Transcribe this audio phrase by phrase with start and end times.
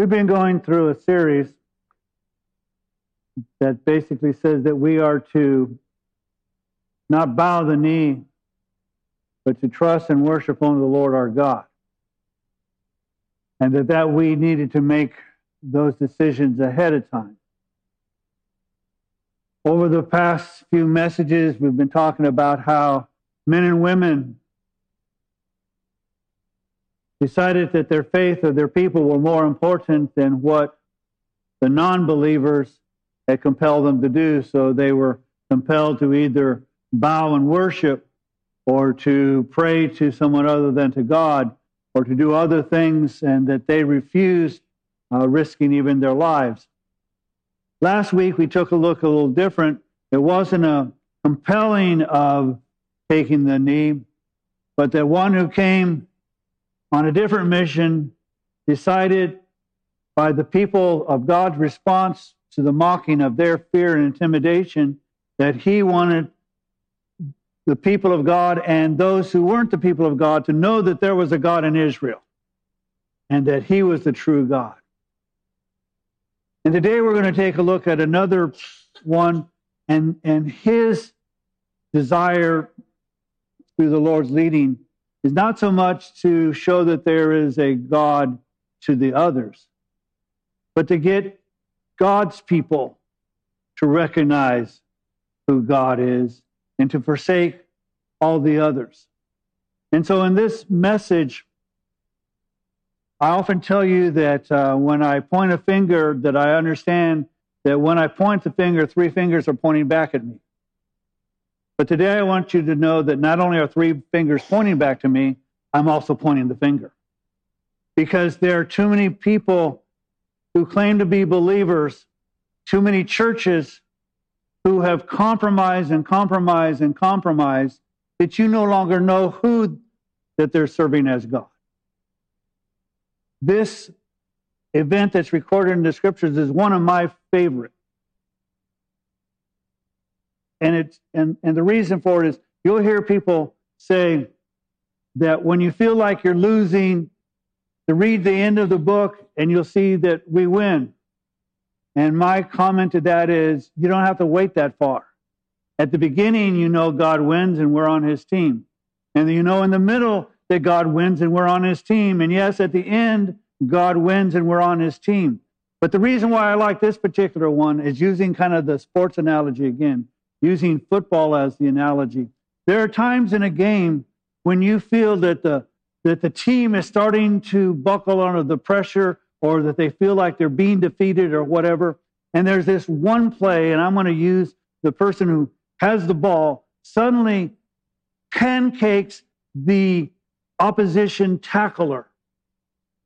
[0.00, 1.52] We've been going through a series
[3.58, 5.78] that basically says that we are to
[7.10, 8.22] not bow the knee,
[9.44, 11.66] but to trust and worship only the Lord our God.
[13.60, 15.12] And that, that we needed to make
[15.62, 17.36] those decisions ahead of time.
[19.66, 23.08] Over the past few messages, we've been talking about how
[23.46, 24.39] men and women
[27.20, 30.78] decided that their faith or their people were more important than what
[31.60, 32.80] the non believers
[33.28, 34.42] had compelled them to do.
[34.42, 36.62] So they were compelled to either
[36.92, 38.06] bow and worship
[38.66, 41.54] or to pray to someone other than to God
[41.94, 44.62] or to do other things, and that they refused,
[45.12, 46.68] uh, risking even their lives.
[47.80, 49.80] Last week we took a look a little different.
[50.12, 50.92] It wasn't a
[51.24, 52.60] compelling of
[53.10, 54.00] taking the knee,
[54.76, 56.06] but that one who came
[56.92, 58.12] on a different mission
[58.66, 59.38] decided
[60.16, 64.98] by the people of God's response to the mocking of their fear and intimidation
[65.38, 66.30] that he wanted
[67.66, 71.00] the people of God and those who weren't the people of God to know that
[71.00, 72.20] there was a God in Israel
[73.28, 74.74] and that he was the true God.
[76.64, 78.52] And today we're going to take a look at another
[79.04, 79.48] one
[79.88, 81.12] and, and his
[81.92, 82.70] desire
[83.76, 84.78] through the Lord's leading
[85.22, 88.38] is not so much to show that there is a God
[88.82, 89.66] to the others,
[90.74, 91.40] but to get
[91.98, 92.98] God's people
[93.76, 94.80] to recognize
[95.46, 96.42] who God is
[96.78, 97.56] and to forsake
[98.20, 99.06] all the others.
[99.92, 101.46] And so in this message,
[103.20, 107.26] I often tell you that uh, when I point a finger, that I understand
[107.64, 110.36] that when I point the finger, three fingers are pointing back at me.
[111.80, 115.00] But today I want you to know that not only are three fingers pointing back
[115.00, 115.38] to me,
[115.72, 116.92] I'm also pointing the finger.
[117.96, 119.82] Because there are too many people
[120.52, 122.04] who claim to be believers,
[122.66, 123.80] too many churches
[124.62, 127.80] who have compromised and compromised and compromised
[128.18, 129.80] that you no longer know who
[130.36, 131.46] that they're serving as God.
[133.40, 133.90] This
[134.74, 137.72] event that's recorded in the scriptures is one of my favorite.
[140.60, 144.28] And it's and, and the reason for it is you'll hear people say
[145.16, 147.10] that when you feel like you're losing,
[147.90, 150.94] to read the end of the book and you'll see that we win.
[151.96, 155.06] And my comment to that is you don't have to wait that far.
[155.76, 158.66] At the beginning, you know God wins and we're on his team.
[159.16, 162.20] And you know in the middle that God wins and we're on his team.
[162.20, 165.40] And yes, at the end, God wins and we're on his team.
[165.80, 169.18] But the reason why I like this particular one is using kind of the sports
[169.18, 170.06] analogy again,
[170.40, 172.28] using football as the analogy.
[172.66, 174.04] There are times in a game
[174.42, 175.66] when you feel that the
[176.04, 180.38] that the team is starting to buckle under the pressure or that they feel like
[180.38, 182.00] they're being defeated or whatever.
[182.32, 185.50] And there's this one play, and I'm going to use the person who
[185.80, 187.50] has the ball suddenly
[188.32, 189.22] pancakes
[189.54, 190.10] the
[190.58, 192.06] opposition tackler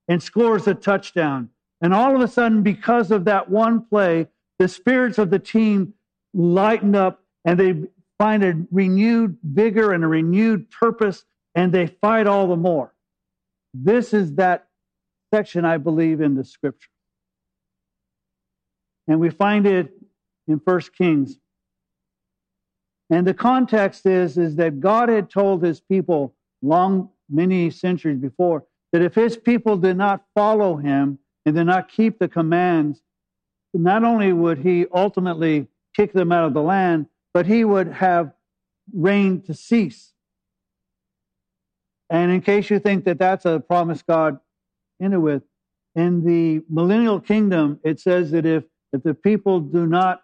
[0.09, 1.49] and scores a touchdown.
[1.81, 4.29] And all of a sudden, because of that one play,
[4.59, 5.95] the spirits of the team
[6.33, 7.75] lighten up and they
[8.19, 11.25] find a renewed vigor and a renewed purpose
[11.55, 12.95] and they fight all the more.
[13.73, 14.69] This is that
[15.33, 16.91] section, I believe, in the scripture.
[19.07, 19.93] And we find it
[20.49, 21.39] in First Kings.
[23.11, 28.65] And the context is, is that God had told his people long, many centuries before,
[28.93, 33.03] that if his people did not follow him and did not keep the commands,
[33.73, 38.33] not only would he ultimately kick them out of the land, but he would have
[38.93, 40.13] rain to cease.
[42.09, 44.39] And in case you think that that's a promise God
[45.03, 45.43] ended with,
[45.97, 50.23] in the millennial kingdom, it says that if, if the people do not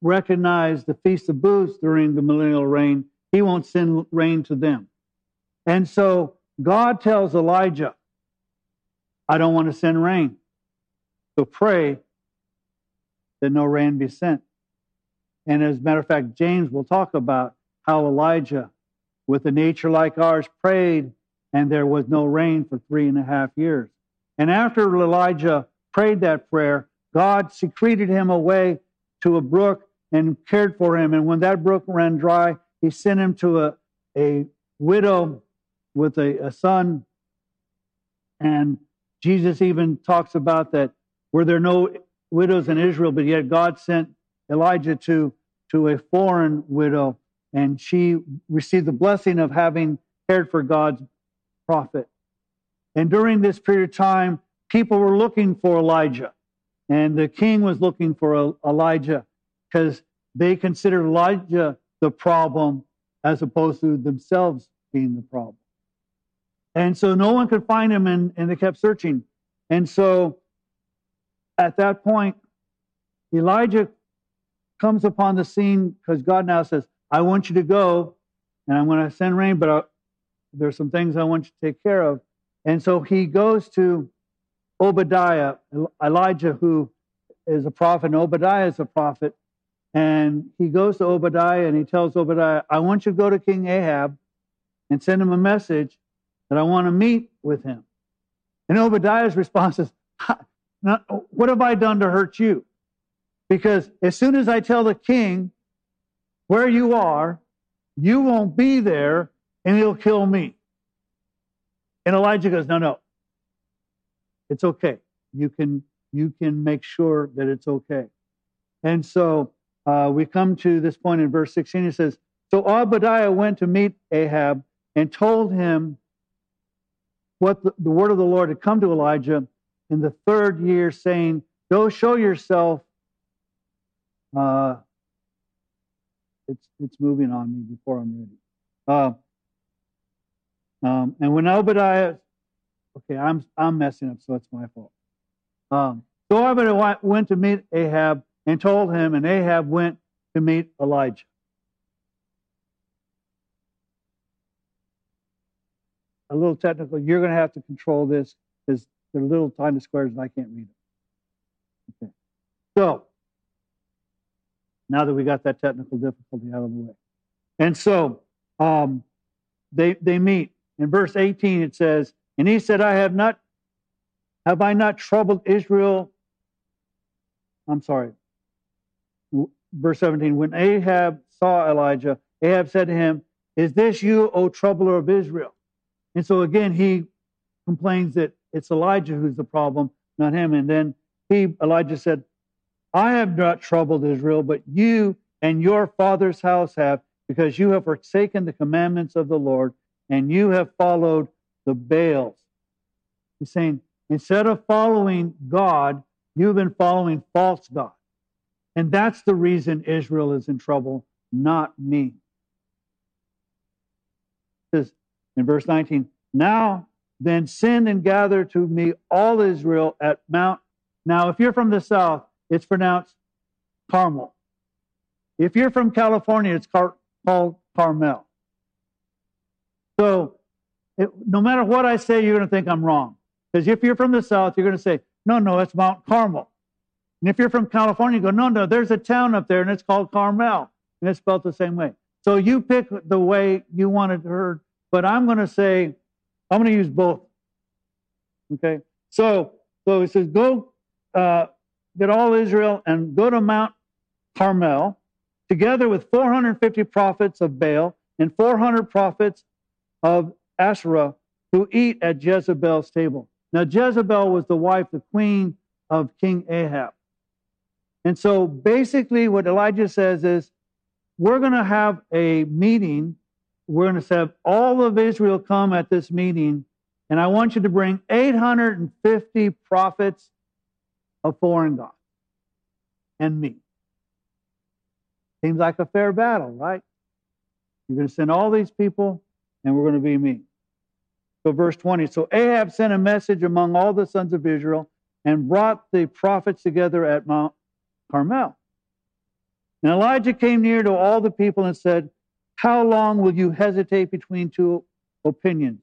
[0.00, 4.88] recognize the Feast of Booths during the millennial reign, he won't send rain to them.
[5.66, 7.94] And so God tells Elijah,
[9.28, 10.36] I don't want to send rain.
[11.38, 11.98] So pray
[13.40, 14.42] that no rain be sent.
[15.46, 17.54] And as a matter of fact, James will talk about
[17.84, 18.70] how Elijah,
[19.26, 21.12] with a nature like ours, prayed
[21.52, 23.90] and there was no rain for three and a half years.
[24.38, 28.78] And after Elijah prayed that prayer, God secreted him away
[29.22, 31.12] to a brook and cared for him.
[31.12, 33.74] And when that brook ran dry, he sent him to a,
[34.16, 34.46] a
[34.78, 35.42] widow
[35.94, 37.04] with a, a son.
[38.40, 38.78] And
[39.22, 40.92] Jesus even talks about that
[41.32, 41.94] were there no
[42.30, 44.08] widows in Israel, but yet God sent
[44.52, 45.32] Elijah to,
[45.70, 47.18] to a foreign widow,
[47.52, 48.18] and she
[48.48, 51.02] received the blessing of having cared for God's
[51.66, 52.06] prophet.
[52.94, 54.38] And during this period of time,
[54.68, 56.32] people were looking for Elijah,
[56.88, 59.24] and the king was looking for Elijah
[59.70, 60.02] because
[60.34, 62.84] they considered Elijah the problem
[63.24, 65.56] as opposed to themselves being the problem.
[66.74, 69.24] And so no one could find him, and, and they kept searching.
[69.70, 70.38] And so
[71.58, 72.36] at that point,
[73.34, 73.88] Elijah
[74.82, 78.16] comes upon the scene because God now says, I want you to go
[78.66, 79.82] and I'm going to send rain, but I, uh,
[80.52, 82.20] there's some things I want you to take care of.
[82.64, 84.10] And so he goes to
[84.80, 85.54] Obadiah,
[86.02, 86.90] Elijah, who
[87.46, 89.36] is a prophet, and Obadiah is a prophet.
[89.94, 93.38] And he goes to Obadiah and he tells Obadiah, I want you to go to
[93.38, 94.18] King Ahab
[94.90, 95.96] and send him a message
[96.50, 97.84] that I want to meet with him.
[98.68, 99.92] And Obadiah's response is,
[100.82, 102.64] What have I done to hurt you?
[103.48, 105.52] Because as soon as I tell the king
[106.46, 107.40] where you are,
[107.96, 109.30] you won't be there
[109.64, 110.56] and he'll kill me.
[112.04, 112.98] And Elijah goes, No, no.
[114.50, 114.98] It's okay.
[115.32, 118.06] You can you can make sure that it's okay.
[118.82, 119.52] And so
[119.86, 121.86] uh, we come to this point in verse 16.
[121.86, 122.18] It says,
[122.50, 124.62] So Obadiah went to meet Ahab
[124.94, 125.98] and told him
[127.38, 129.46] what the, the word of the Lord had come to Elijah
[129.90, 132.82] in the third year, saying, Go show yourself.
[134.36, 134.76] Uh,
[136.48, 138.38] it's, it's moving on me before I'm ready.
[138.88, 139.12] Uh,
[140.86, 142.16] um, and when Obadiah,
[142.96, 144.90] okay, I'm I'm messing up, so it's my fault.
[145.70, 149.98] Um, so Obadiah went to meet Ahab and told him, and Ahab went
[150.34, 151.24] to meet Elijah.
[156.30, 156.98] A little technical.
[156.98, 158.34] You're going to have to control this
[158.66, 162.08] because they're little tiny squares and I can't read them.
[162.08, 162.12] Okay.
[162.78, 163.04] So
[164.92, 166.94] now that we got that technical difficulty out of the way,
[167.58, 168.20] and so
[168.58, 169.02] um,
[169.72, 171.62] they they meet in verse 18.
[171.62, 173.40] It says, "And he said, I have not
[174.46, 176.12] have I not troubled Israel."
[177.68, 178.12] I'm sorry
[179.72, 183.22] verse 17, when Ahab saw Elijah, Ahab said to him,
[183.56, 185.54] Is this you, O troubler of Israel?
[186.14, 187.04] And so again, he
[187.66, 190.52] complains that it's Elijah who's the problem, not him.
[190.52, 190.94] And then
[191.28, 192.22] he, Elijah said,
[192.94, 197.84] I have not troubled Israel, but you and your father's house have, because you have
[197.84, 199.74] forsaken the commandments of the Lord
[200.10, 201.28] and you have followed
[201.64, 202.36] the Baals.
[203.38, 203.80] He's saying,
[204.10, 206.02] instead of following God,
[206.36, 207.94] you've been following false gods.
[208.76, 212.14] And that's the reason Israel is in trouble, not me.
[214.74, 214.92] Says
[215.36, 216.88] in verse 19, Now
[217.20, 220.60] then send and gather to me all Israel at Mount.
[221.06, 223.14] Now, if you're from the south, it's pronounced
[223.90, 224.34] Carmel.
[225.38, 226.94] If you're from California, it's car-
[227.26, 228.26] called Carmel.
[229.98, 230.36] So,
[230.98, 233.16] it, no matter what I say, you're going to think I'm wrong.
[233.52, 236.50] Because if you're from the south, you're going to say, no, no, it's Mount Carmel.
[237.22, 239.70] And if you're from California, you go, no, no, there's a town up there and
[239.70, 240.70] it's called Carmel.
[241.00, 241.92] And it's spelled the same way.
[242.22, 244.60] So you pick the way you want it heard,
[244.90, 245.94] but I'm going to say,
[246.50, 247.20] I'm going to use both.
[248.54, 248.80] Okay.
[249.10, 249.52] So,
[249.86, 250.72] so it says, go
[251.14, 251.46] uh,
[251.98, 253.72] get all Israel and go to Mount
[254.36, 254.98] Carmel
[255.48, 259.44] together with 450 prophets of Baal and 400 prophets
[260.02, 261.14] of Asherah
[261.52, 263.28] who eat at Jezebel's table.
[263.52, 265.56] Now, Jezebel was the wife, the queen
[265.90, 266.94] of King Ahab.
[268.04, 270.50] And so basically, what Elijah says is,
[271.18, 273.16] we're going to have a meeting.
[273.68, 276.64] We're going to have all of Israel come at this meeting,
[277.10, 280.30] and I want you to bring 850 prophets
[281.24, 281.92] of foreign gods
[283.20, 283.56] and me.
[285.44, 286.82] Seems like a fair battle, right?
[287.88, 289.22] You're going to send all these people,
[289.64, 290.42] and we're going to be me.
[291.44, 294.88] So, verse 20 So Ahab sent a message among all the sons of Israel
[295.24, 297.52] and brought the prophets together at Mount
[298.10, 298.56] Carmel.
[299.82, 302.10] And Elijah came near to all the people and said,
[302.56, 304.84] How long will you hesitate between two
[305.24, 305.80] opinions?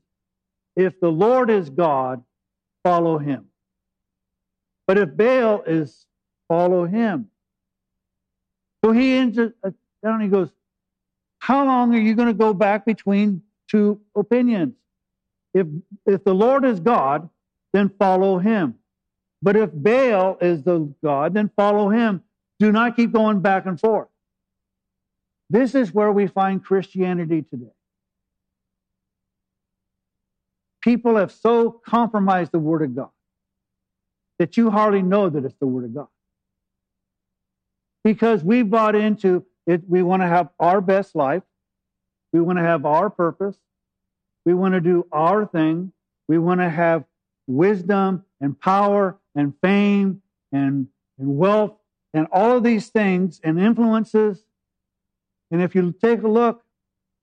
[0.76, 2.24] If the Lord is God,
[2.84, 3.49] follow him.
[4.90, 6.08] But if Baal is,
[6.48, 7.28] follow him.
[8.84, 9.70] So he ends it uh,
[10.04, 10.20] down.
[10.20, 10.50] He goes,
[11.38, 14.74] How long are you going to go back between two opinions?
[15.54, 15.68] If,
[16.08, 17.30] if the Lord is God,
[17.72, 18.80] then follow him.
[19.44, 22.24] But if Baal is the God, then follow him.
[22.58, 24.08] Do not keep going back and forth.
[25.52, 27.76] This is where we find Christianity today.
[30.82, 33.10] People have so compromised the Word of God
[34.40, 36.08] that you hardly know that it's the Word of God.
[38.04, 41.44] Because we bought into it, we want to have our best life,
[42.34, 43.58] we want to have our purpose,
[44.46, 45.92] we want to do our thing,
[46.28, 47.04] we want to have
[47.48, 51.74] wisdom and power and fame and, and wealth
[52.14, 54.46] and all of these things and influences.
[55.52, 56.64] And if you take a look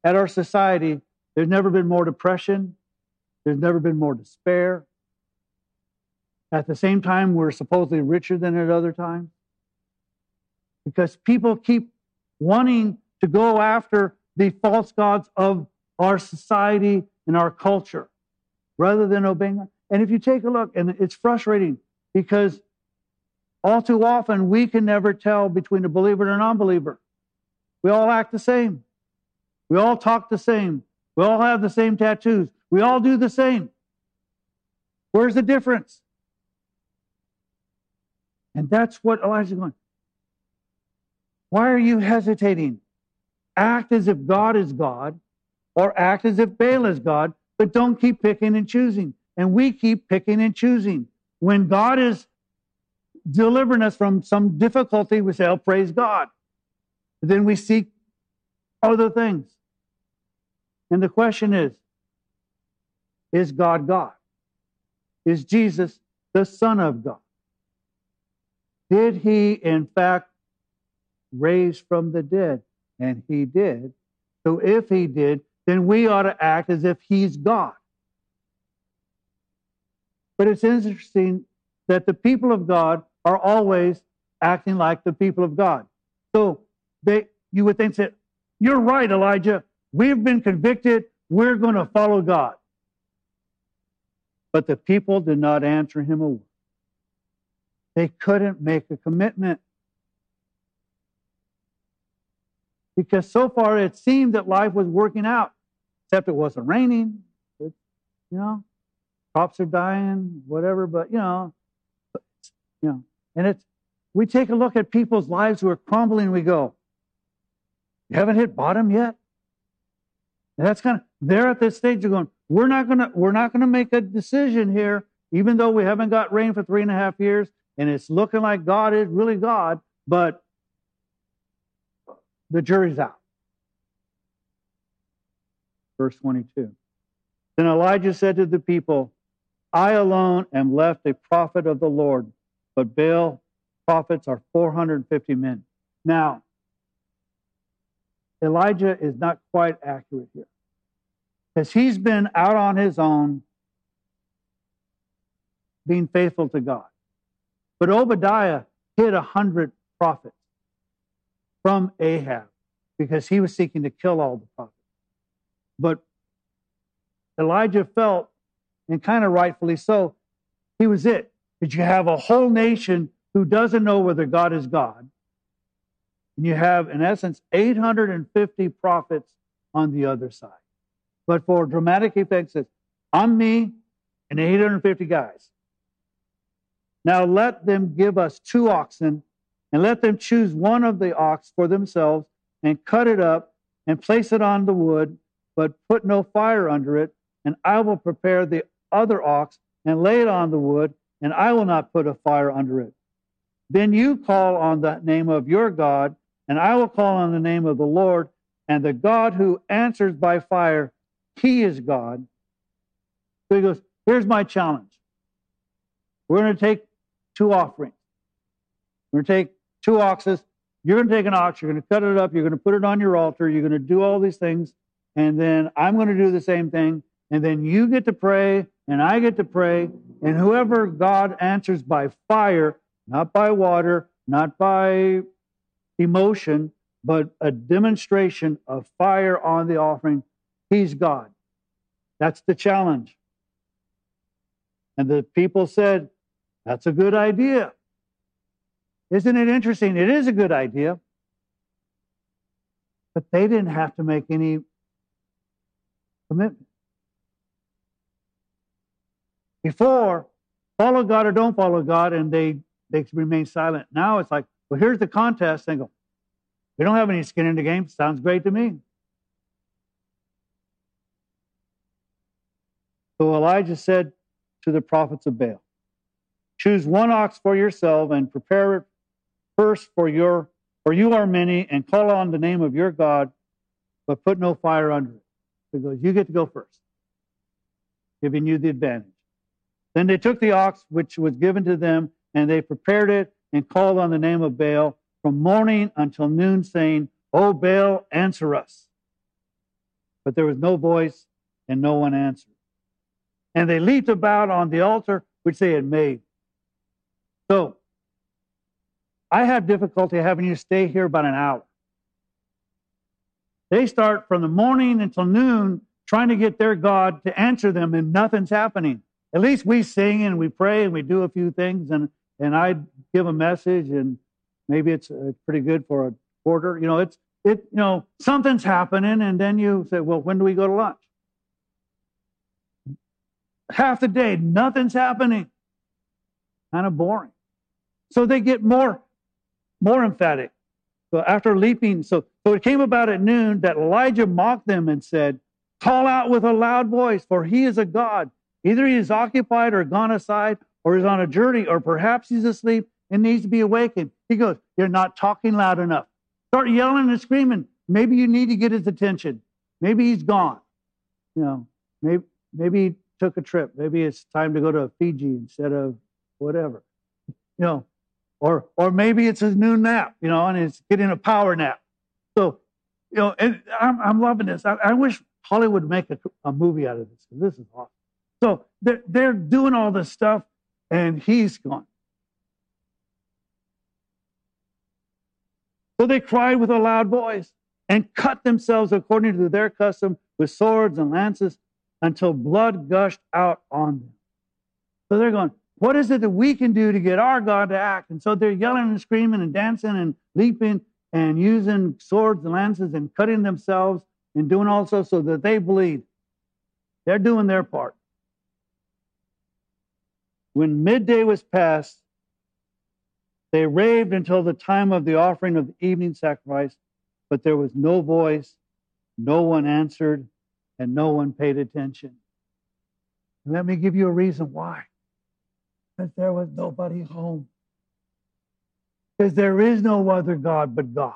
[0.05, 1.01] at our society,
[1.35, 2.77] there's never been more depression.
[3.45, 4.85] There's never been more despair.
[6.53, 9.31] At the same time, we're supposedly richer than at other times.
[10.85, 11.93] Because people keep
[12.39, 15.67] wanting to go after the false gods of
[15.99, 18.09] our society and our culture
[18.79, 19.69] rather than obeying God.
[19.91, 21.79] And if you take a look, and it's frustrating
[22.13, 22.61] because
[23.63, 27.01] all too often we can never tell between a believer and a non believer.
[27.83, 28.85] We all act the same.
[29.69, 30.85] We all talk the same.
[31.17, 32.51] We all have the same tattoos.
[32.71, 33.71] We all do the same.
[35.13, 36.03] Where's the difference?
[38.57, 39.75] And that's what Elijah's going.
[41.51, 42.81] Why are you hesitating?
[43.57, 45.21] Act as if God is God,
[45.75, 49.15] or act as if Baal is God, but don't keep picking and choosing.
[49.37, 51.07] And we keep picking and choosing.
[51.39, 52.27] When God is
[53.31, 56.29] delivering us from some difficulty, we say, Oh, praise God.
[57.21, 57.89] But then we seek
[58.83, 59.51] other things.
[60.91, 61.73] And the question is
[63.33, 64.13] Is God God?
[65.27, 66.01] Is Jesus
[66.33, 67.19] the Son of God?
[68.91, 70.31] Did he, in fact,
[71.33, 72.63] raise from the dead?
[72.99, 73.93] And he did.
[74.47, 77.73] So if he did, then we ought to act as if he's God.
[80.39, 81.45] But it's interesting
[81.89, 84.03] that the people of God are always
[84.41, 85.87] acting like the people of God.
[86.35, 86.61] So
[87.03, 88.15] they, you would think that
[88.61, 89.65] you're right, Elijah.
[89.93, 91.05] We've been convicted.
[91.29, 92.55] We're going to follow God.
[94.53, 96.46] But the people did not answer him a word.
[97.97, 99.59] They couldn't make a commitment.
[102.95, 105.53] Because so far it seemed that life was working out,
[106.07, 107.21] except it wasn't raining.
[107.59, 107.73] You
[108.31, 108.65] know,
[109.35, 111.55] crops are dying, whatever, but you know,
[112.83, 113.65] you know, and it's
[114.13, 116.75] we take a look at people's lives who are crumbling, we go,
[118.11, 119.15] You haven't hit bottom yet?
[120.59, 123.53] And that's kind of they're at this stage of going, we're not gonna we're not
[123.53, 126.95] gonna make a decision here, even though we haven't got rain for three and a
[126.95, 127.49] half years,
[127.79, 130.43] and it's looking like God is really God, but
[132.51, 133.19] the jury's out.
[135.99, 136.73] Verse 22.
[137.57, 139.13] Then Elijah said to the people,
[139.73, 142.31] I alone am left a prophet of the Lord,
[142.75, 143.43] but Baal
[143.87, 145.65] prophets are 450 men.
[146.05, 146.43] Now,
[148.43, 150.47] Elijah is not quite accurate here
[151.55, 153.43] because he's been out on his own
[155.87, 156.85] being faithful to God.
[157.79, 158.63] But Obadiah
[158.97, 160.37] hid a hundred prophets
[161.63, 162.49] from Ahab
[162.99, 164.77] because he was seeking to kill all the prophets.
[165.79, 165.99] But
[167.39, 168.31] Elijah felt,
[168.89, 170.15] and kind of rightfully so,
[170.79, 171.33] he was it.
[171.61, 175.09] That you have a whole nation who doesn't know whether God is God.
[176.37, 179.33] And you have, in essence, 850 prophets
[179.75, 180.51] on the other side.
[181.27, 182.71] But for dramatic effects, it's
[183.13, 183.73] I'm me
[184.31, 185.51] and 850 guys.
[187.07, 189.23] Now let them give us two oxen,
[189.73, 192.27] and let them choose one of the ox for themselves,
[192.65, 193.55] and cut it up,
[193.87, 195.17] and place it on the wood,
[195.55, 197.15] but put no fire under it.
[197.45, 201.53] And I will prepare the other ox, and lay it on the wood, and I
[201.53, 202.93] will not put a fire under it.
[203.71, 206.17] Then you call on the name of your God,
[206.49, 208.31] and I will call on the name of the Lord,
[208.67, 210.93] and the God who answers by fire,
[211.37, 212.27] he is God.
[213.49, 214.99] So he goes, Here's my challenge.
[216.29, 216.85] We're going to take
[217.37, 217.95] two offerings.
[219.13, 219.53] We're going to take
[219.83, 220.43] two oxes.
[220.87, 222.57] You're going to take an ox, you're going to cut it up, you're going to
[222.57, 224.73] put it on your altar, you're going to do all these things,
[225.17, 228.67] and then I'm going to do the same thing, and then you get to pray,
[228.87, 229.91] and I get to pray,
[230.23, 232.77] and whoever God answers by fire,
[233.09, 235.23] not by water, not by
[235.99, 236.71] emotion,
[237.03, 240.23] but a demonstration of fire on the offering,
[240.71, 241.33] he's God.
[242.21, 243.19] That's the challenge.
[244.97, 246.11] And the people said,
[246.67, 247.73] that's a good idea.
[249.11, 249.97] Isn't it interesting?
[249.97, 250.99] It is a good idea.
[253.15, 254.59] But they didn't have to make any
[256.29, 256.67] commitment.
[259.63, 260.27] Before,
[260.77, 262.57] follow God or don't follow God, and they,
[262.91, 263.87] they remain silent.
[263.93, 265.67] Now it's like, well, here's the contest.
[265.67, 265.91] They go,
[266.79, 267.89] we don't have any skin in the game.
[267.89, 268.75] Sounds great to me.
[273.21, 274.13] So Elijah said
[274.63, 275.63] to the prophets of Baal,
[276.59, 278.85] Choose one ox for yourself and prepare it
[279.57, 280.51] first for your
[280.87, 283.33] for you are many, and call on the name of your God,
[284.07, 285.83] but put no fire under it.
[285.83, 286.79] Goes, You get to go first,
[288.23, 289.11] giving you the advantage.
[289.97, 293.69] Then they took the ox which was given to them, and they prepared it and
[293.69, 298.87] called on the name of Baal from morning until noon, saying, O Baal, answer us.
[300.25, 301.27] But there was no voice,
[301.69, 302.55] and no one answered.
[303.57, 306.21] And they leaped about on the altar which they had made.
[307.51, 307.77] So,
[309.31, 311.65] I have difficulty having you stay here about an hour.
[313.71, 317.93] They start from the morning until noon trying to get their God to answer them,
[317.95, 319.03] and nothing's happening.
[319.35, 322.55] At least we sing and we pray and we do a few things, and and
[322.55, 322.77] I
[323.15, 324.19] give a message, and
[324.69, 326.79] maybe it's uh, pretty good for a quarter.
[326.79, 327.65] You know, it's it.
[327.71, 330.99] You know, something's happening, and then you say, "Well, when do we go to lunch?"
[333.73, 335.51] Half the day, nothing's happening.
[336.73, 337.33] Kind of boring.
[338.11, 339.03] So they get more
[339.81, 340.51] more emphatic.
[341.13, 345.03] So after leaping, so, so it came about at noon that Elijah mocked them and
[345.03, 345.41] said,
[345.81, 348.31] Call out with a loud voice, for he is a God.
[348.65, 352.45] Either he is occupied or gone aside, or is on a journey, or perhaps he's
[352.45, 354.11] asleep and needs to be awakened.
[354.29, 356.07] He goes, You're not talking loud enough.
[356.49, 357.67] Start yelling and screaming.
[357.89, 359.43] Maybe you need to get his attention.
[359.81, 360.59] Maybe he's gone.
[361.35, 361.67] You know,
[362.03, 363.73] maybe maybe he took a trip.
[363.77, 365.97] Maybe it's time to go to Fiji instead of
[366.39, 366.83] whatever.
[367.29, 367.87] You know,
[368.41, 371.81] or or maybe it's his new nap, you know, and it's getting a power nap.
[372.37, 372.59] So,
[373.11, 374.67] you know, and I'm, I'm loving this.
[374.67, 377.27] I, I wish Hollywood would make a, a movie out of this.
[377.31, 377.91] Because this is awesome.
[378.43, 380.43] So they're, they're doing all this stuff,
[380.91, 381.87] and he's gone.
[385.99, 387.53] So they cried with a loud voice
[387.89, 391.59] and cut themselves according to their custom with swords and lances
[392.03, 394.13] until blood gushed out on them.
[395.09, 397.79] So they're going, what is it that we can do to get our God to
[397.79, 398.11] act?
[398.11, 400.81] And so they're yelling and screaming and dancing and leaping
[401.13, 404.03] and using swords and lances and cutting themselves
[404.35, 406.03] and doing also so that they bleed.
[407.05, 407.95] They're doing their part.
[410.55, 412.01] When midday was past,
[413.53, 416.75] they raved until the time of the offering of the evening sacrifice,
[417.29, 418.55] but there was no voice,
[419.19, 420.27] no one answered,
[420.79, 422.17] and no one paid attention.
[423.45, 424.85] let me give you a reason why
[425.97, 427.49] because there was nobody home.
[429.19, 431.15] Because there is no other God but God.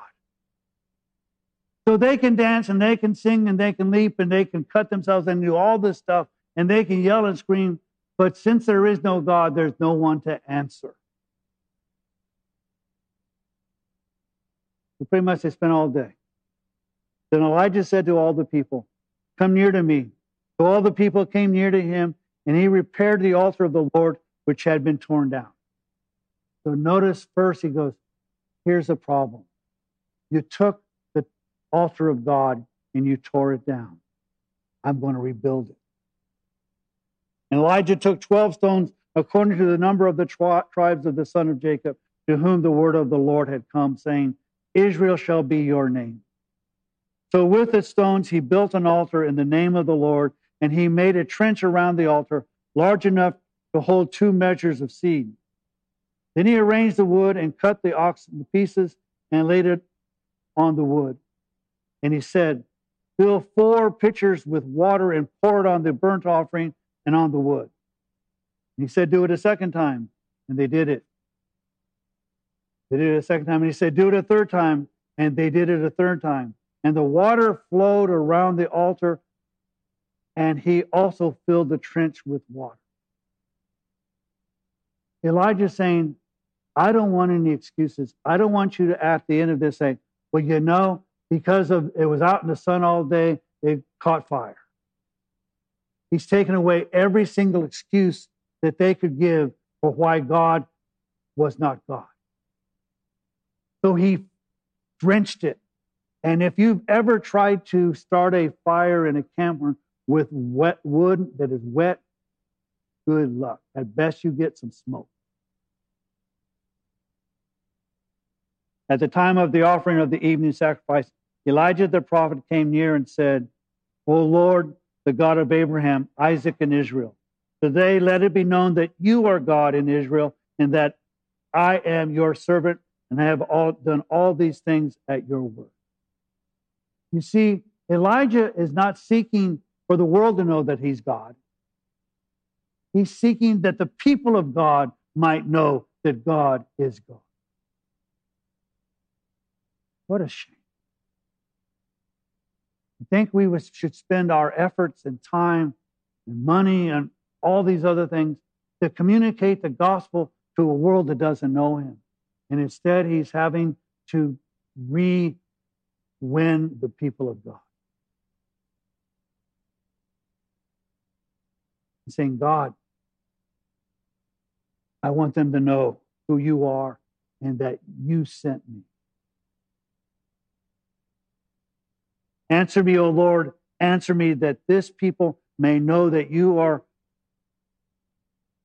[1.87, 4.63] So they can dance and they can sing and they can leap and they can
[4.63, 7.79] cut themselves and do all this stuff and they can yell and scream.
[8.17, 10.95] But since there is no God, there's no one to answer.
[14.99, 16.13] So pretty much they spent all day.
[17.31, 18.87] Then Elijah said to all the people,
[19.39, 20.09] Come near to me.
[20.59, 22.13] So all the people came near to him,
[22.45, 25.49] and he repaired the altar of the Lord which had been torn down.
[26.63, 27.93] So notice first, he goes,
[28.65, 29.43] Here's the problem.
[30.29, 30.81] You took
[31.15, 31.25] the
[31.71, 33.97] altar of God and you tore it down.
[34.83, 35.77] I'm going to rebuild it.
[37.49, 41.25] And Elijah took 12 stones according to the number of the tri- tribes of the
[41.25, 44.35] son of Jacob, to whom the word of the Lord had come, saying,
[44.73, 46.21] Israel shall be your name.
[47.31, 50.71] So with the stones he built an altar in the name of the Lord, and
[50.71, 53.33] he made a trench around the altar large enough
[53.73, 55.33] to hold two measures of seed.
[56.35, 58.95] Then he arranged the wood and cut the ox into pieces
[59.31, 59.81] and laid it
[60.55, 61.17] on the wood.
[62.03, 62.63] And he said,
[63.19, 66.73] Fill four pitchers with water and pour it on the burnt offering
[67.05, 67.69] and on the wood.
[68.77, 70.09] And he said, Do it a second time.
[70.49, 71.03] And they did it.
[72.89, 73.57] They did it a second time.
[73.57, 74.87] And he said, Do it a third time.
[75.17, 76.55] And they did it a third time.
[76.83, 79.19] And the water flowed around the altar.
[80.35, 82.80] And he also filled the trench with water.
[85.23, 86.15] Elijah's saying,
[86.75, 88.13] I don't want any excuses.
[88.25, 89.97] I don't want you to, at the end of this, say,
[90.31, 94.27] well, you know, because of it was out in the sun all day, it caught
[94.27, 94.57] fire.
[96.09, 98.27] He's taken away every single excuse
[98.61, 100.65] that they could give for why God
[101.35, 102.05] was not God.
[103.83, 104.25] So he
[104.99, 105.57] drenched it.
[106.23, 111.31] And if you've ever tried to start a fire in a camper with wet wood
[111.39, 111.99] that is wet,
[113.11, 113.59] good luck.
[113.75, 115.09] At best, you get some smoke.
[118.89, 121.11] At the time of the offering of the evening sacrifice,
[121.45, 123.47] Elijah the prophet came near and said,
[124.07, 127.17] O Lord, the God of Abraham, Isaac, and Israel,
[127.61, 130.97] today let it be known that you are God in Israel and that
[131.53, 135.67] I am your servant and I have all, done all these things at your word.
[137.11, 141.35] You see, Elijah is not seeking for the world to know that he's God.
[142.93, 147.19] He's seeking that the people of God might know that God is God.
[150.07, 150.55] What a shame.
[153.01, 155.73] I think we should spend our efforts and time
[156.27, 157.09] and money and
[157.41, 158.37] all these other things
[158.81, 161.97] to communicate the gospel to a world that doesn't know him.
[162.49, 163.77] And instead, he's having
[164.09, 164.37] to
[164.89, 165.35] re
[166.19, 167.59] win the people of God.
[172.09, 172.73] Saying, God,
[175.03, 176.99] I want them to know who you are
[177.41, 178.81] and that you sent me.
[182.49, 186.83] Answer me, O Lord, answer me that this people may know that you are,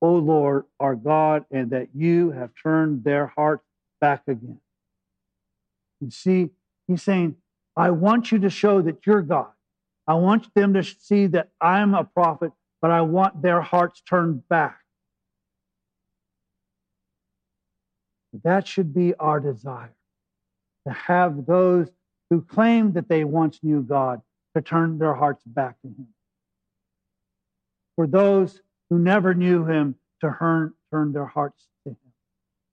[0.01, 3.63] O Lord, our God, and that you have turned their hearts
[3.99, 4.59] back again.
[6.01, 6.49] You see,
[6.87, 7.37] he's saying,
[7.75, 9.51] I want you to show that you're God.
[10.05, 14.47] I want them to see that I'm a prophet, but I want their hearts turned
[14.47, 14.79] back.
[18.43, 19.95] That should be our desire
[20.87, 21.89] to have those
[22.29, 24.21] who claim that they once knew God
[24.55, 26.07] to turn their hearts back to Him.
[27.95, 32.13] For those who never knew Him to turn, turn their hearts to Him.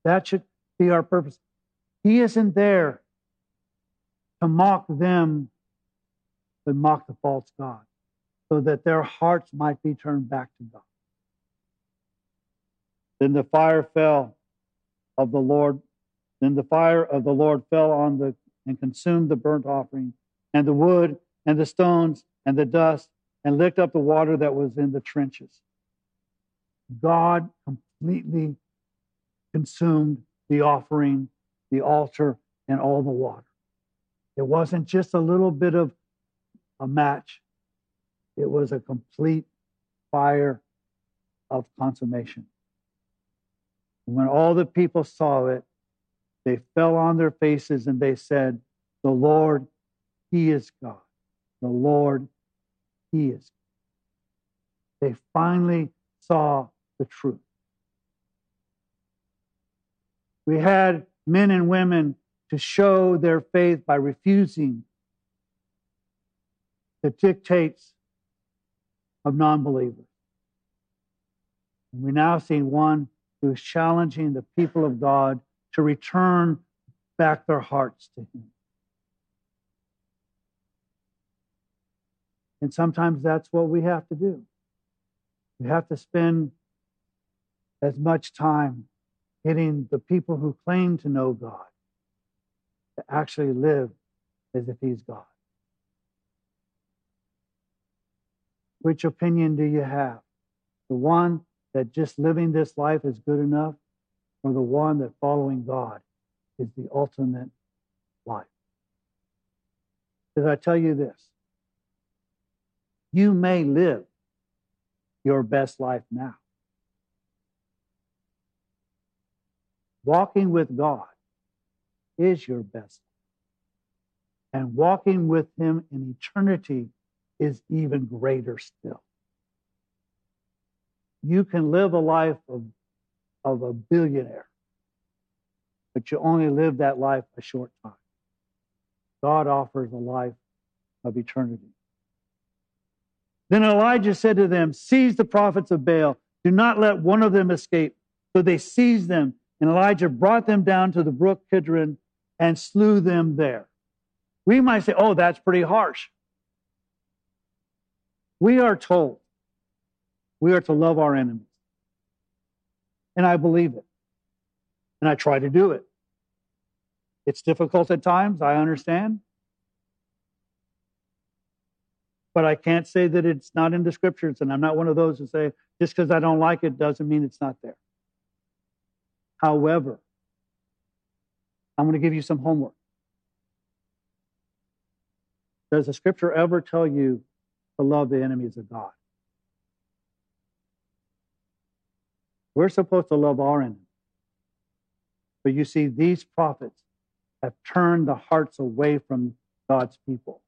[0.05, 0.43] That should
[0.79, 1.39] be our purpose.
[2.03, 3.01] He isn't there
[4.43, 5.51] to mock them,
[6.67, 7.81] but mock the false God,
[8.51, 10.83] so that their hearts might be turned back to God.
[13.21, 14.37] Then the fire fell
[15.19, 15.81] of the Lord.
[16.41, 18.35] Then the fire of the Lord fell on the
[18.67, 20.15] and consumed the burnt offering
[20.53, 23.09] and the wood and the stones and the dust
[23.45, 25.61] and licked up the water that was in the trenches.
[27.03, 28.57] God completely
[29.53, 31.29] consumed the offering,
[31.71, 33.45] the altar, and all the water.
[34.37, 35.93] It wasn't just a little bit of
[36.81, 37.41] a match,
[38.37, 39.45] it was a complete
[40.11, 40.61] fire
[41.51, 42.47] of consummation.
[44.07, 45.65] When all the people saw it,
[46.45, 48.61] they fell on their faces and they said,
[49.03, 49.67] The Lord,
[50.31, 50.99] He is God.
[51.63, 52.29] The Lord,
[53.13, 53.51] He is
[55.01, 55.09] God.
[55.09, 55.91] They finally
[56.21, 57.41] saw the truth.
[60.47, 62.17] We had men and women
[62.51, 64.85] to show their faith by refusing
[67.03, 67.95] the dictates
[69.25, 70.05] of non believers.
[71.93, 73.09] We now see one
[73.45, 75.39] who is challenging the people of God
[75.75, 76.61] to return
[77.19, 78.45] back their hearts to Him.
[82.63, 84.43] And sometimes that's what we have to do.
[85.61, 86.53] We have to spend
[87.83, 88.85] as much time
[89.45, 91.67] getting the people who claim to know God
[92.99, 93.91] to actually live
[94.55, 95.27] as if He's God.
[98.81, 100.21] Which opinion do you have?
[100.89, 101.43] The one
[101.75, 103.75] that just living this life is good enough,
[104.43, 106.01] or the one that following God
[106.59, 107.51] is the ultimate
[108.25, 108.47] life?
[110.37, 111.29] Did I tell you this?
[113.13, 114.05] You may live
[115.25, 116.37] your best life now.
[120.05, 121.07] Walking with God
[122.19, 123.01] is your best.
[124.53, 126.89] And walking with Him in eternity
[127.41, 129.03] is even greater still.
[131.27, 132.65] You can live a life of,
[133.45, 134.47] of a billionaire,
[135.95, 137.95] but you only live that life a short time.
[139.23, 140.35] God offers a life
[141.03, 141.71] of eternity.
[143.49, 146.19] Then Elijah said to them, Seize the prophets of Baal.
[146.45, 147.97] Do not let one of them escape.
[148.37, 151.97] So they seized them, and Elijah brought them down to the brook Kidron
[152.39, 153.69] and slew them there.
[154.45, 156.09] We might say, oh, that's pretty harsh.
[158.41, 159.21] We are told
[160.45, 161.47] we are to love our enemies.
[163.17, 163.85] And I believe it.
[165.01, 165.85] And I try to do it.
[167.25, 169.21] It's difficult at times, I understand.
[172.35, 174.97] But I can't say that it's not in the scriptures, and I'm not one of
[174.97, 177.79] those who say just because I don't like it doesn't mean it's not there.
[179.39, 179.99] However,
[181.79, 182.75] I'm going to give you some homework.
[185.73, 187.23] Does the scripture ever tell you
[187.81, 188.91] to love the enemies of God?
[192.55, 193.81] We're supposed to love our enemies.
[195.43, 196.83] But you see, these prophets
[197.43, 199.35] have turned the hearts away from
[199.69, 200.41] God's people.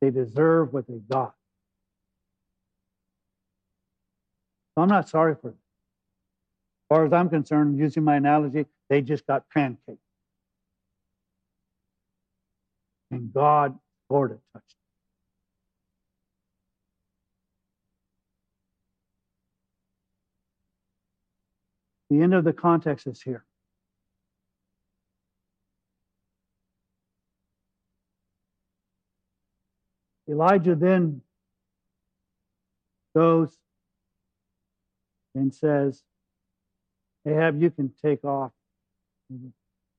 [0.00, 1.34] They deserve what they got.
[4.74, 5.58] So I'm not sorry for them.
[6.90, 9.98] As far as I'm concerned, using my analogy, they just got pancaked.
[13.10, 13.78] And God
[14.10, 14.76] sort of touched
[22.12, 23.42] The end of the context is here.
[30.28, 31.22] Elijah then
[33.16, 33.56] goes
[35.34, 36.02] and says,
[37.26, 38.52] Ahab, you can take off,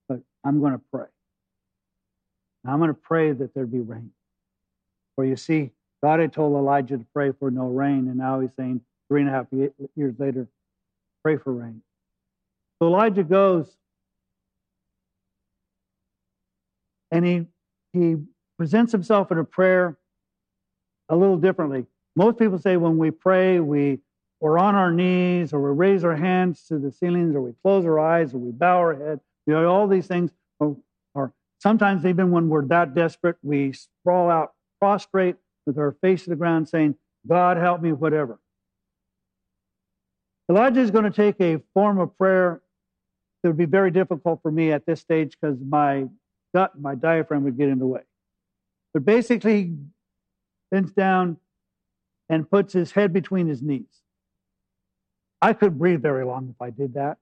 [0.07, 1.07] but I'm going to pray.
[2.63, 4.11] I'm going to pray that there be rain.
[5.15, 5.71] For you see,
[6.03, 9.31] God had told Elijah to pray for no rain, and now he's saying three and
[9.31, 9.47] a half
[9.95, 10.47] years later,
[11.23, 11.81] pray for rain.
[12.87, 13.77] Elijah goes
[17.13, 17.45] and he
[17.93, 18.17] he
[18.57, 19.97] presents himself in a prayer
[21.09, 21.85] a little differently.
[22.15, 23.99] Most people say when we pray, we
[24.39, 27.85] we're on our knees, or we raise our hands to the ceilings, or we close
[27.85, 29.21] our eyes, or we bow our head.
[29.45, 30.31] You know, all these things.
[30.59, 30.75] Or,
[31.13, 36.31] or sometimes even when we're that desperate, we sprawl out prostrate with our face to
[36.31, 36.95] the ground, saying,
[37.27, 38.39] "God help me," whatever.
[40.49, 42.62] Elijah is going to take a form of prayer
[43.43, 46.07] that would be very difficult for me at this stage because my
[46.55, 48.01] gut, my diaphragm would get in the way.
[48.93, 49.75] But basically, he
[50.71, 51.37] bends down
[52.29, 54.01] and puts his head between his knees.
[55.41, 57.17] I couldn't breathe very long if I did that.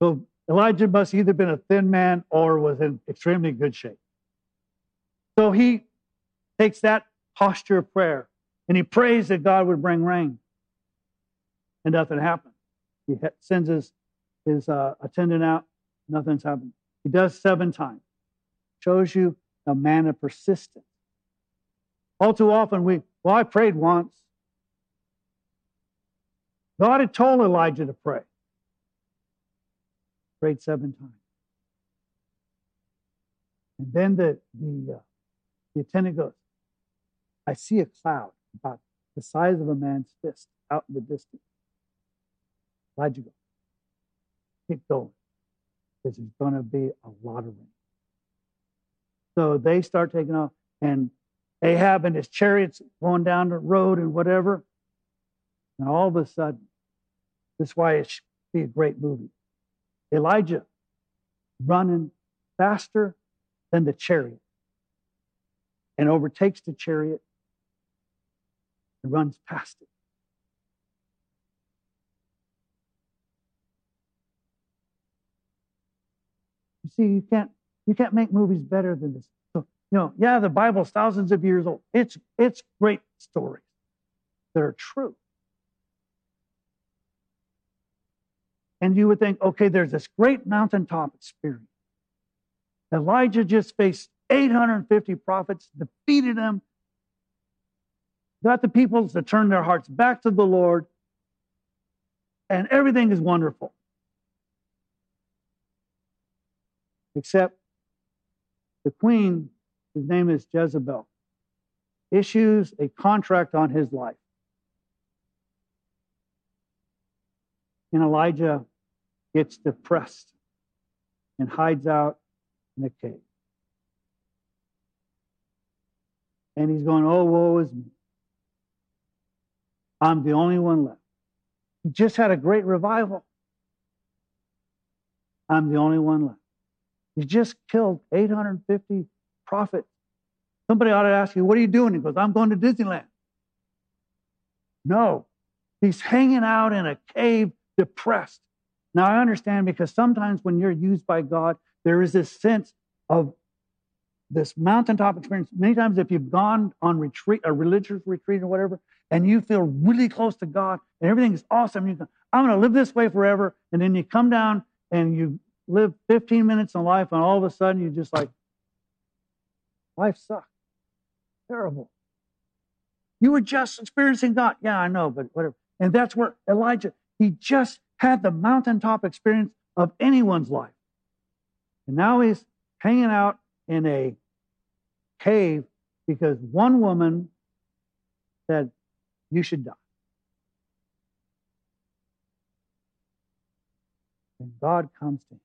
[0.00, 3.98] So Elijah must either been a thin man or was in extremely good shape.
[5.38, 5.84] So he
[6.58, 7.04] takes that
[7.36, 8.28] posture of prayer
[8.68, 10.38] and he prays that God would bring rain
[11.84, 12.54] and nothing happened.
[13.06, 13.92] He sends his,
[14.48, 15.64] his uh, attendant out,
[16.08, 16.72] nothing's happened.
[17.04, 18.00] He does seven times.
[18.80, 20.84] Shows you a man of persistence.
[22.20, 24.12] All too often, we, well, I prayed once.
[26.80, 28.20] God had told Elijah to pray.
[30.40, 31.12] Prayed seven times.
[33.78, 34.98] And then the, the, uh,
[35.74, 36.32] the attendant goes,
[37.46, 38.80] I see a cloud about
[39.16, 41.42] the size of a man's fist out in the distance.
[42.96, 43.30] Elijah go.
[44.68, 45.10] Keep going.
[46.02, 47.68] Because there's going to be a lot of rain.
[49.36, 50.50] So they start taking off,
[50.80, 51.10] and
[51.62, 54.64] Ahab and his chariots going down the road and whatever.
[55.78, 56.62] And all of a sudden,
[57.58, 59.30] this is why it should be a great movie.
[60.12, 60.64] Elijah
[61.64, 62.10] running
[62.56, 63.16] faster
[63.72, 64.40] than the chariot
[65.96, 67.20] and overtakes the chariot
[69.02, 69.88] and runs past it.
[76.98, 77.50] See, you can't
[77.86, 79.26] you can't make movies better than this.
[79.54, 81.80] So, you know, yeah, the Bible's thousands of years old.
[81.94, 83.62] It's it's great stories
[84.54, 85.14] that are true.
[88.80, 91.64] And you would think, okay, there's this great mountaintop experience.
[92.94, 96.62] Elijah just faced 850 prophets, defeated them,
[98.44, 100.86] got the people to turn their hearts back to the Lord,
[102.48, 103.74] and everything is wonderful.
[107.18, 107.58] Except
[108.84, 109.50] the queen,
[109.92, 111.08] whose name is Jezebel,
[112.12, 114.14] issues a contract on his life.
[117.92, 118.64] And Elijah
[119.34, 120.32] gets depressed
[121.40, 122.18] and hides out
[122.76, 123.20] in a cave.
[126.56, 127.82] And he's going, Oh, woe is me.
[130.00, 131.00] I'm the only one left.
[131.82, 133.24] He just had a great revival.
[135.48, 136.38] I'm the only one left.
[137.18, 139.06] He just killed 850
[139.44, 139.88] prophets.
[140.70, 141.92] Somebody ought to ask you, What are you doing?
[141.94, 143.06] He goes, I'm going to Disneyland.
[144.84, 145.26] No,
[145.80, 148.40] he's hanging out in a cave depressed.
[148.94, 152.72] Now, I understand because sometimes when you're used by God, there is this sense
[153.08, 153.34] of
[154.30, 155.50] this mountaintop experience.
[155.56, 158.78] Many times, if you've gone on retreat, a religious retreat or whatever,
[159.10, 162.54] and you feel really close to God and everything is awesome, you go, I'm going
[162.54, 163.56] to live this way forever.
[163.72, 167.44] And then you come down and you live 15 minutes in life, and all of
[167.44, 168.30] a sudden you're just like,
[169.96, 170.48] life sucks.
[171.48, 171.90] Terrible.
[173.20, 174.56] You were just experiencing God.
[174.62, 175.54] Yeah, I know, but whatever.
[175.80, 180.70] And that's where Elijah, he just had the mountaintop experience of anyone's life.
[181.86, 182.44] And now he's
[182.78, 184.14] hanging out in a
[185.20, 185.64] cave
[186.06, 187.28] because one woman
[188.48, 188.70] said,
[189.30, 189.72] You should die.
[194.40, 195.40] And God comes to him.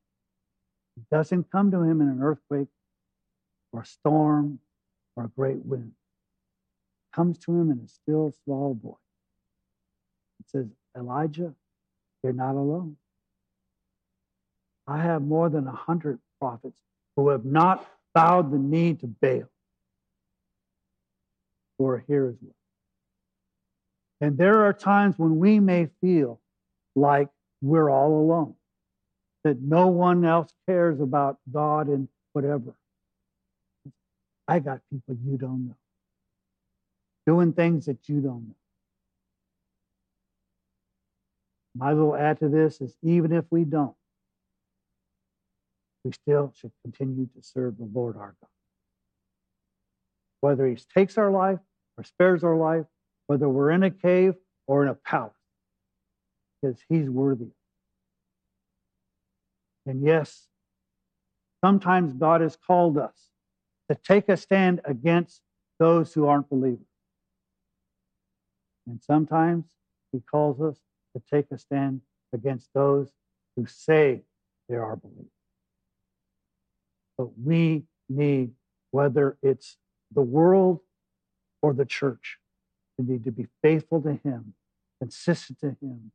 [1.12, 2.68] Doesn't come to him in an earthquake
[3.72, 4.60] or a storm
[5.16, 5.94] or a great wind.
[7.14, 8.96] Comes to him in a still small voice.
[10.40, 11.54] It says, Elijah,
[12.24, 12.98] you're not alone.
[14.88, 16.80] I have more than a hundred prophets
[17.16, 19.50] who have not bowed the knee to Baal
[21.78, 22.56] who are here as well.
[24.22, 26.40] And there are times when we may feel
[26.96, 27.30] like
[27.62, 28.56] we're all alone
[29.44, 32.74] that no one else cares about God and whatever.
[34.48, 35.76] I got people you don't know
[37.26, 38.56] doing things that you don't know.
[41.76, 43.96] My little add to this is even if we don't,
[46.04, 48.50] we still should continue to serve the Lord our God.
[50.42, 51.60] Whether He takes our life
[51.98, 52.86] or spares our life,
[53.28, 54.36] whether we're in a cave
[54.68, 55.34] or in a palace,
[56.62, 57.48] because He's worthy.
[59.86, 60.48] And yes,
[61.64, 63.30] sometimes God has called us
[63.90, 65.42] to take a stand against
[65.80, 66.86] those who aren't believers.
[68.88, 69.66] And sometimes
[70.12, 70.80] He calls us
[71.16, 72.02] to take a stand
[72.34, 73.12] against those
[73.56, 74.24] who say
[74.70, 75.28] they are believers.
[77.18, 78.52] But we need,
[78.92, 79.78] whether it's
[80.14, 80.80] the world
[81.62, 82.38] or the church,
[82.98, 84.54] we need to be faithful to Him,
[85.00, 86.12] consistent to Him,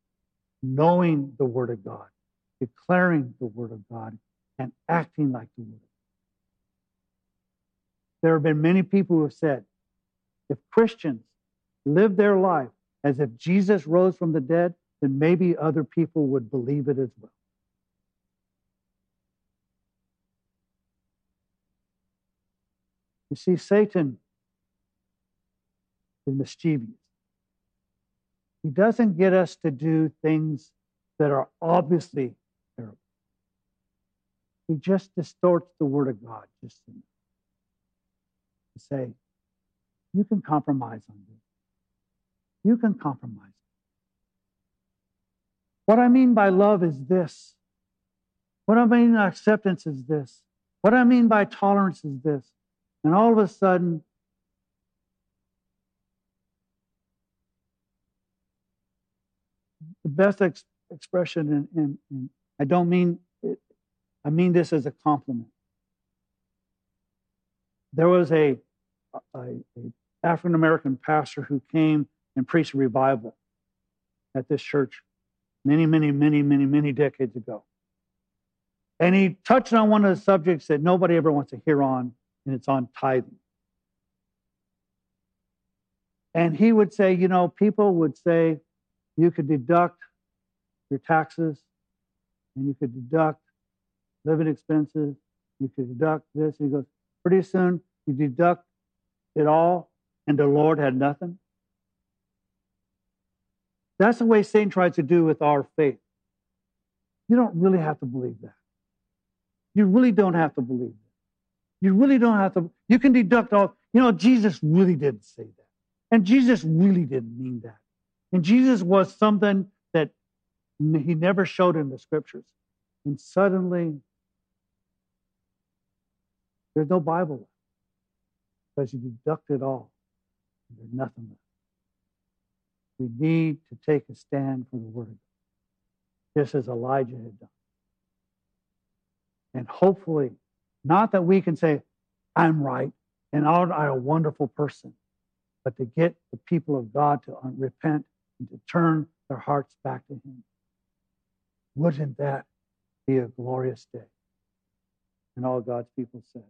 [0.62, 2.08] knowing the Word of God,
[2.60, 4.18] declaring the Word of God,
[4.58, 5.80] and acting like the Word.
[8.22, 9.64] There have been many people who have said,
[10.50, 11.22] if Christians
[11.86, 12.70] live their life
[13.04, 17.10] as if Jesus rose from the dead, then maybe other people would believe it as
[17.20, 17.30] well.
[23.30, 24.18] You see, Satan
[26.26, 26.88] is mischievous.
[28.62, 30.72] He doesn't get us to do things
[31.18, 32.34] that are obviously.
[34.68, 36.92] He just distorts the word of God just to
[38.76, 39.08] say,
[40.12, 41.40] you can compromise on this.
[42.64, 43.52] You can compromise.
[45.86, 47.54] What I mean by love is this.
[48.66, 50.42] What I mean by acceptance is this.
[50.82, 52.44] What I mean by tolerance is this.
[53.04, 54.02] And all of a sudden,
[60.04, 62.28] the best ex- expression, and,
[62.60, 63.20] I don't mean
[64.24, 65.48] I mean this as a compliment.
[67.92, 68.58] There was a,
[69.34, 73.36] a, a African American pastor who came and preached a revival
[74.36, 75.02] at this church
[75.64, 77.64] many, many, many, many, many decades ago.
[79.00, 82.12] And he touched on one of the subjects that nobody ever wants to hear on,
[82.46, 83.36] and it's on tithing.
[86.34, 88.58] And he would say, you know, people would say
[89.16, 90.00] you could deduct
[90.90, 91.58] your taxes
[92.54, 93.42] and you could deduct
[94.28, 95.16] living expenses,
[95.58, 96.60] you could deduct this.
[96.60, 96.84] And he goes,
[97.24, 98.64] pretty soon you deduct
[99.34, 99.90] it all,
[100.26, 101.38] and the Lord had nothing.
[103.98, 105.98] That's the way Satan tries to do with our faith.
[107.28, 108.54] You don't really have to believe that.
[109.74, 111.86] You really don't have to believe that.
[111.86, 112.70] You really don't have to.
[112.88, 113.76] You can deduct all.
[113.92, 115.66] You know, Jesus really didn't say that.
[116.10, 117.78] And Jesus really didn't mean that.
[118.32, 120.10] And Jesus was something that
[120.78, 122.46] he never showed in the scriptures.
[123.04, 124.00] And suddenly,
[126.78, 127.50] there's no Bible left
[128.76, 129.90] because you deduct it all.
[130.76, 131.40] There's nothing left.
[133.00, 135.16] We need to take a stand for the Word
[136.36, 137.48] just as Elijah had done.
[139.54, 140.30] And hopefully,
[140.84, 141.82] not that we can say,
[142.36, 142.92] I'm right
[143.32, 144.92] and I'm a wonderful person,
[145.64, 148.04] but to get the people of God to repent
[148.38, 150.44] and to turn their hearts back to Him.
[151.74, 152.44] Wouldn't that
[153.08, 154.06] be a glorious day?
[155.36, 156.44] And all God's people said.